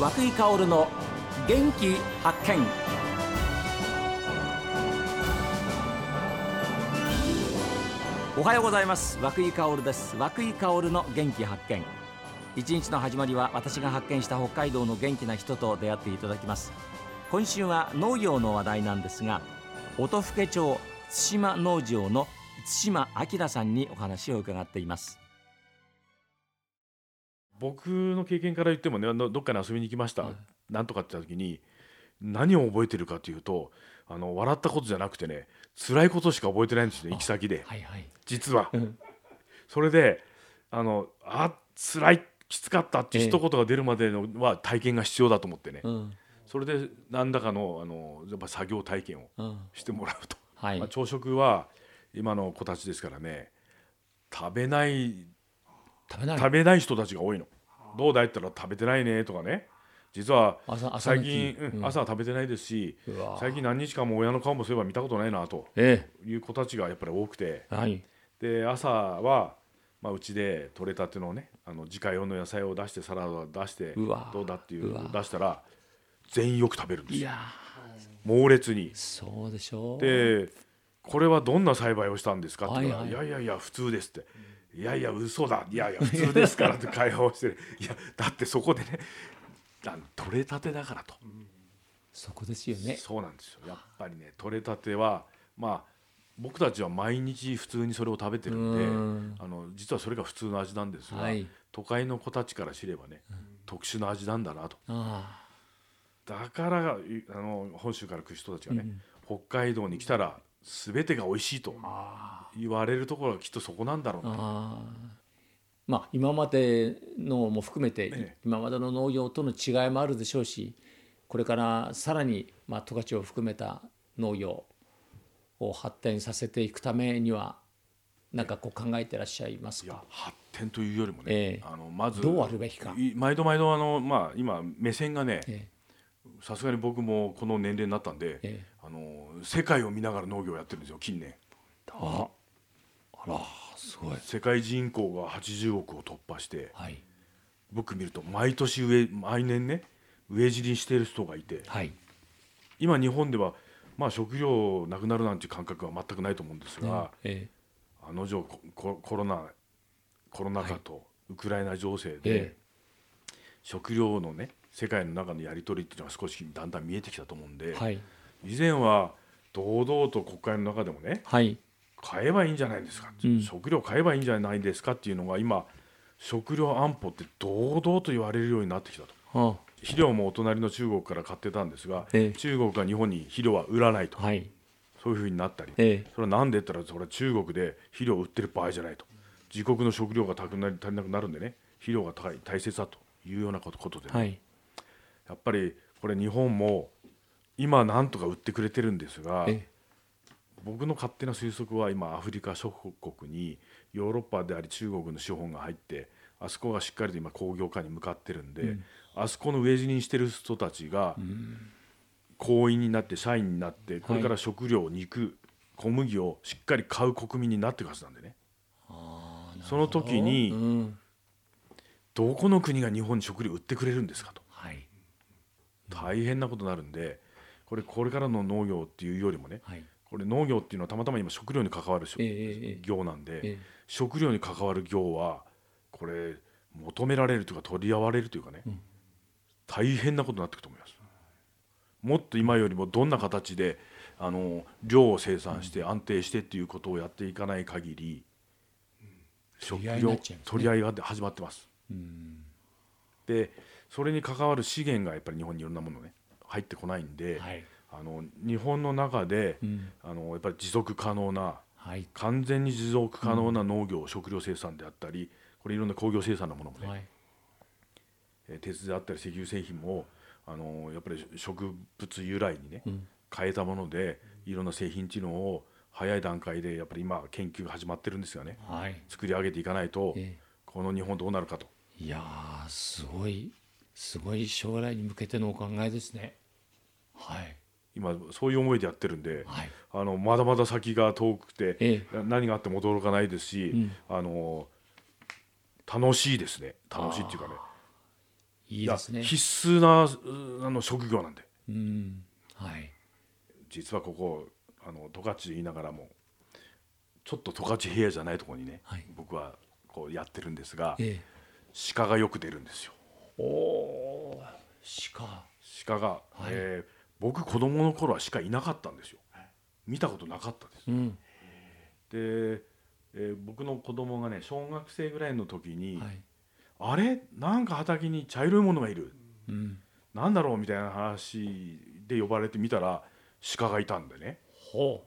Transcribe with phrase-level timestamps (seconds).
[0.00, 0.88] 和久井薫の
[1.46, 2.66] 元気発見。
[8.38, 9.18] おはようございます。
[9.20, 10.16] 和久井薫です。
[10.16, 11.84] 和久井薫の元気発見。
[12.56, 16.72] 一日の始まりは私が発見した北海道の元気な人と出会っていただきます。
[17.30, 19.42] 今週は農業の話題なんですが
[19.98, 20.80] 音更町
[21.10, 22.26] 対馬農場の
[22.82, 25.18] 対馬明さんにお話を伺っています。
[27.60, 30.30] 僕の経験から言ってもねどどっかに遊びに行きました、
[30.70, 31.60] なんとかって言った時に
[32.20, 33.70] 何を覚えてるかというと
[34.08, 35.46] あの笑ったことじゃなくてね
[35.76, 37.62] 辛いことしか覚えてないんですね行き先で。
[37.66, 38.06] はいはい。
[38.26, 38.70] 実は。
[38.72, 38.98] うん。
[39.68, 40.22] それで
[40.70, 46.12] あのあ辛いきつかったって一言が出るまでのは体験が必要だと思ってね、うん。
[46.46, 49.58] それで何らかのあのやっぱ作業体験をうん。
[49.74, 50.78] してもらうと、はい。
[50.78, 51.68] まあ、朝食は
[52.14, 53.50] 今の子たちですからね
[54.32, 55.26] 食べない
[56.10, 56.38] 食べない。
[56.38, 57.46] 食べない人たちが多いの。
[57.96, 59.68] どうだいったら食べてないねとかね。
[60.12, 60.58] 実は
[60.98, 62.98] 最近、朝は食べてないですし
[63.38, 65.68] 最近何日間も親の顔もそういえば見たことないなと。
[65.76, 67.66] えいう子たちがやっぱり多くて。
[68.40, 69.54] で朝は、
[70.02, 73.94] まあ、うちで採れたてのねあの自家用の野菜を出してサラダを出して
[74.32, 75.62] どうだっていうのを出したら
[76.30, 77.20] 全員よく食べるんですよ。
[77.20, 77.38] いや
[78.24, 78.90] 猛烈に。
[78.90, 78.96] ー。
[78.96, 80.00] そうでしょう。
[80.00, 80.48] で
[81.02, 84.26] これはどんな栽培をしたんですかって言うから、いやいやいや普通ですって。
[84.74, 85.66] いやいや嘘だ。
[85.70, 87.58] いやいや普通ですからって会話をしてる。
[87.78, 88.98] いやだってそこでね
[89.86, 91.14] あの取れたてだからと、
[92.12, 92.96] そこですよね。
[92.96, 93.60] そうなんですよ。
[93.66, 95.24] やっぱりね取れたては
[95.56, 95.90] まあ
[96.38, 99.34] 僕たちは毎日普通にそれを食べてるんでうん。
[99.38, 101.46] あの実はそれが普通の味なんですが、はい。
[101.72, 103.22] 都会の子たちから知ればね、
[103.66, 104.76] 特殊な味なんだなと。
[104.88, 105.46] あ
[106.26, 108.86] だからいあの本州から来る人たちがね、
[109.24, 114.78] 北海道に来たら全てが美味しいとあ言われるところがきっとそこなんだろうとああ
[115.86, 118.36] まあ今までのも含めて、ええ。
[118.44, 120.76] 今までの農業との違いもあるでしょうし
[121.26, 123.82] これからさらにまあ十勝を含めた
[124.16, 124.64] 農業
[125.58, 127.58] を発展させていくためには
[128.32, 131.62] 何かこう考えてらっしゃいますいやか発展というよりもね、ええ。
[131.64, 132.94] あのまずどうあるべきか。
[132.96, 135.68] い毎度毎度あの、まあ、今目線がねえ。
[136.40, 141.34] さすがに僕もこの年齢になったんで、ええあの世界を見ながら農業をやってるんですよ近年。
[141.92, 142.28] あ
[143.12, 143.40] あら
[143.76, 144.16] すごい。
[144.22, 147.02] 世界人口が80億を突破してはい。
[147.72, 149.82] 僕見ると毎年植え毎年ね
[150.28, 151.92] 植え死にしている人がいてはい。
[152.78, 153.54] 今日本では
[153.98, 157.48] まあ食料なくなるなんていう感覚は全くないと思うんですが、え
[158.02, 159.42] あの女コココロナ
[160.30, 162.56] コロナ禍とウクライナ情勢で、え
[163.62, 168.00] 食料のね世界の中のやり取りっていうのが少しだんだん見えてきたと思うんで、えはい
[168.44, 169.12] 以前は
[169.52, 171.58] 堂々と国会の中でもねはい。
[172.02, 173.42] 買えばいいんじゃないですか、うん。
[173.42, 175.66] 食料買えばいいんじゃないですかっていうのが今
[176.18, 179.08] 食料安保って堂々と言われるようになってきたと。
[179.34, 182.38] あ肥料もお隣の中国から買ってたんですが、ええ。
[182.38, 184.50] 中国が日本に肥料は売らないと、はい。
[185.02, 186.10] そういうふうになったり、ええ。
[186.14, 189.06] それはなんで言ったらそれは中国で肥料を売ってる場合じゃないと。
[189.52, 194.38] 自国の食料が足りな足りなくなるんでね肥料が大大切だというようなことことでね、はい。
[195.28, 196.90] やっぱりこれ日本も
[197.60, 199.68] 今なんとか売ってくれてるんですがえ
[200.64, 203.58] 僕の勝手な推測は今アフリカ諸国に
[203.92, 206.08] ヨーロッパであり中国の資本が入って
[206.38, 208.78] あそこがしっかりと今工業化に向かってるんで、
[209.14, 211.16] あそこの飢え死にしてる人たちが
[212.38, 215.36] 行員になって社員になってこれから食料、肉
[215.76, 218.34] 小麦をしっかり買う国民になっていくはずなんでね。
[219.68, 220.98] その時にうん。
[222.14, 224.40] どこの国が日本に食料売ってくれるんですかと。
[224.48, 224.88] はい。
[225.90, 227.20] 大変なことになるんで
[227.70, 229.84] これこれからの農業っていうよりもねはい。
[230.04, 232.30] これ農業っていうのはたまたま今食料に関わるしえええ
[232.72, 233.58] え業なんで、ええ。
[233.86, 235.44] 食料に関わる業は
[235.92, 236.34] これ
[236.74, 238.64] 求められるというか取り合われるというかね、
[239.68, 240.94] 大変なことになっていくと思います。
[242.02, 243.78] もっと今よりもどんな形で
[244.18, 248.24] あの量を生産して安定してっていうことをやっていかない限り、
[249.60, 251.68] 食取り合いにな料取り合いが始まってます。
[251.88, 252.44] うん。
[253.26, 253.52] で
[253.88, 256.14] それに関わる資源がやっぱり日本にいろんなものね
[256.50, 257.64] 入ってこないんで、はい。
[257.92, 259.88] あの日本の中で、うん。
[260.02, 262.06] あのやっぱり持続可能なはい。
[262.12, 265.30] 完全に持続可能な農業、食料生産であったり
[265.62, 267.04] これいろんな工業生産のものもね、はい。
[268.48, 270.06] えー鉄であったり石油製品も
[270.46, 273.06] あのやっぱり植物由来にね、うん。
[273.34, 279.00] 変えたものでいろんな製品っていうのを早い段階でやっぱり今研究が始まってるんですよねはい。
[279.08, 280.36] 作り上げていかないと、え
[280.66, 281.66] この日本どうなるかと。
[282.00, 283.52] えいやーすごい
[284.00, 286.38] すごい将来に向けてのお考えですね。
[287.14, 287.54] はい。
[287.94, 289.70] 今そういう思いでやってるんで、はい。
[289.92, 293.92] あのまだまだ先が遠くて、え何があっても驚かないですし、うん。
[294.08, 294.68] あの
[295.86, 296.76] 楽しいですね。
[296.88, 297.54] 楽しいっていうかね。
[298.68, 299.22] いいですね。
[299.22, 301.46] 必須なうあの職業なんで。
[301.68, 302.24] うん。
[302.54, 302.90] はい。
[303.68, 304.48] 実はここ
[304.82, 306.08] あの十勝で言いながらも
[307.26, 309.04] ちょっと十勝平野じゃないところにね、はい。
[309.14, 309.56] 僕は
[309.86, 311.24] こうやってるんですがええ。
[311.94, 312.94] 鹿がよく出るんですよ
[313.40, 314.42] おお
[315.14, 315.44] 鹿。
[315.86, 319.18] 鹿が、えー僕子供の頃は鹿いなかったんですよ。
[319.86, 320.90] 見たことなかったです。
[320.90, 321.10] うん。
[321.10, 321.16] で、
[322.12, 326.22] えー僕の子供がね小学生ぐらいの時に、はい。
[326.78, 327.20] あれ？
[327.36, 329.12] なんか畑に茶色いものがいる。
[329.48, 329.78] うん。
[330.14, 333.02] なんだろうみたいな話で呼ばれてみたら
[333.58, 334.38] 鹿がいたんでね。
[334.72, 335.04] ほ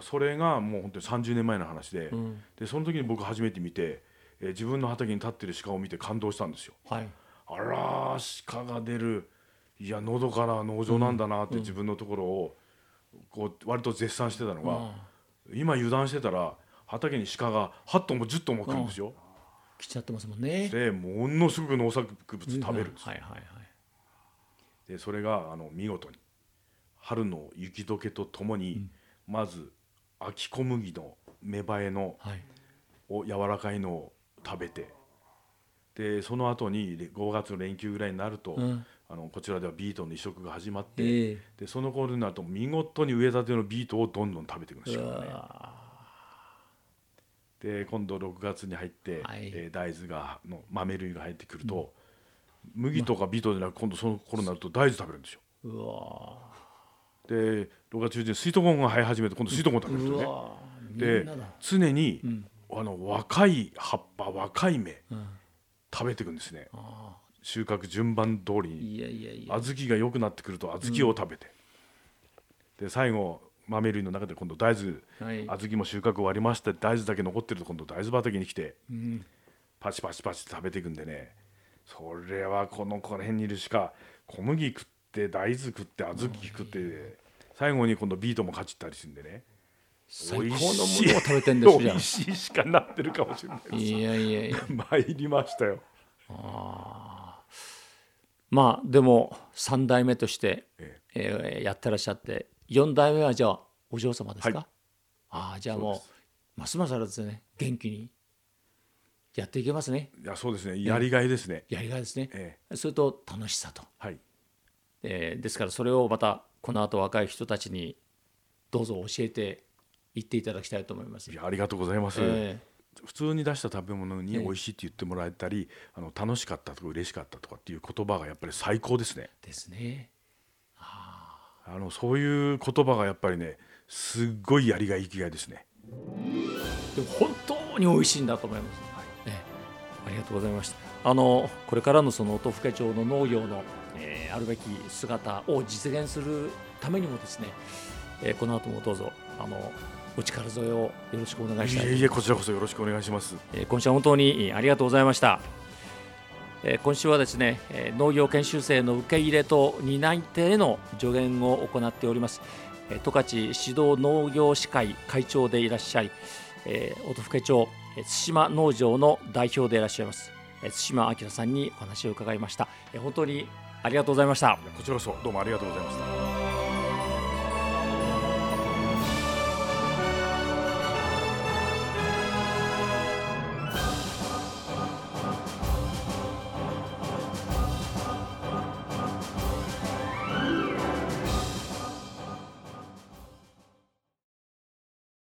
[0.00, 2.42] それがもう本当に30年前の話で,、ううん。
[2.56, 4.02] でその時に僕初めて見て、
[4.40, 6.72] えー自分の畑に立ってる鹿を見て感動したんですよ。
[6.88, 7.08] はい
[7.50, 9.30] あらー鹿が出る。
[9.78, 12.56] いやのどかな農場なんだなって自分のところを
[13.30, 14.94] こう割と絶賛してたのが、あ
[15.52, 16.54] 今油断してたら
[16.86, 19.14] 畑に鹿が8頭も10頭も来るんですよ。
[19.78, 20.68] 来ちゃってますもんね。
[20.68, 23.12] でものすごく農作物食べるんですよ。
[23.12, 23.42] はいはいはい
[24.86, 26.18] でそれがあの見事に
[26.96, 28.88] 春の雪解けとともに、
[29.26, 29.72] まず
[30.18, 32.42] 秋小麦の芽生えのはい。
[33.12, 34.12] お柔らかいのを
[34.46, 34.94] 食べて
[35.94, 38.86] でその後にれ5月の連休ぐらいになると、うん。
[39.12, 41.38] あのこちらではビートの移植が始まって、ええ。
[41.58, 45.26] でその頃になると見事に植えたてのビートをどんどん食べていくんですうよ、ね。
[45.26, 45.74] わ
[47.60, 49.50] で今度6月に入って、はい。
[49.52, 51.92] えー大豆がの豆類が入ってくると、
[52.74, 55.40] 麦とかビートじゃなく今度その頃になると大豆食べるんですよ。
[57.28, 60.58] で6月中旬にスイートコーンが生え始めて今度スイートコーン食べるんですよ
[61.24, 61.26] ね。
[61.26, 62.46] で常に、ん。
[62.72, 65.26] あの若い葉っぱ若い芽うん
[65.92, 66.68] 食べていくんですね。
[66.72, 71.50] あ収穫順番通りあに小豆が良くなってくると小豆を食べて、
[72.78, 74.94] で最後豆類の中で今度大豆。
[75.20, 75.46] はい。
[75.46, 79.24] 小豆も収穫終わりまして大豆だけ残ってると今度大豆畑に来てうん。
[79.78, 81.30] パチパチパチって食べていくんでね。
[81.86, 83.92] それはこのこの辺にいるしか
[84.26, 87.16] 小麦食って大豆食って小豆食って
[87.54, 89.42] 最後に今度ビートもかじったりするんでね
[90.12, 93.84] 最高のものを食べてんです美じゃ味しいしかなってるかもしれないです。
[93.84, 94.58] いやいやいや。
[94.90, 95.78] 参りましたよ。
[98.50, 101.60] まあでも3代目として、ええ。
[101.60, 104.66] ーやってらっしゃって4代目はじゃあお嬢様ですか、はい。
[105.30, 108.10] ああじゃあもそうますますあれですね元気に
[109.36, 110.10] やっていけますね。
[110.20, 110.82] いやそうですね。
[110.82, 114.18] やりがいですね、やりがいですね、えそれと楽しさと、はい。
[115.04, 117.96] えーですからそれをまたこの後若い人たちに
[118.72, 119.69] どうぞ教えて
[120.14, 121.34] いっていただきたいと思いますい。
[121.34, 122.58] やありがとうございます、え
[123.04, 130.10] 普通に出した食べ物に美味しいって言ってもらえたり、あの楽しかったとか嬉しかったとかっていう言葉がやっぱり最高ですねーですね。
[131.72, 135.66] あのそういう言葉がやっぱりねすっごいやりがい生きがいですね
[136.96, 138.80] でも本当に美味しいんだと思います。
[139.26, 139.32] ええ
[140.06, 140.76] ありがとうございました。
[141.04, 143.62] あのこれからのその音更町の農業の、
[143.96, 147.48] えーあるべき姿を実現するためにもですね、
[148.22, 149.72] えーこの後もどうぞあの
[150.20, 153.36] お力添えをよろしくお願いしたいといえいえこちらこそよろしくお願いします。
[153.54, 155.40] えー今週は本当にえーありがとうございました。
[156.62, 162.42] えー今週はですね、えー農業研修生の受け入れと担い手への助言を行っております、
[162.90, 166.10] えー十勝指導農業士会会長でいらっしゃい、
[166.66, 170.30] えー音更町えー対馬農場の代表でいらっしゃいます、
[170.62, 173.48] えー対馬明さんにお話を伺いました、えー本当に
[173.82, 174.58] ありがとうございました。
[174.76, 176.29] こちらこそどうもありがとうございました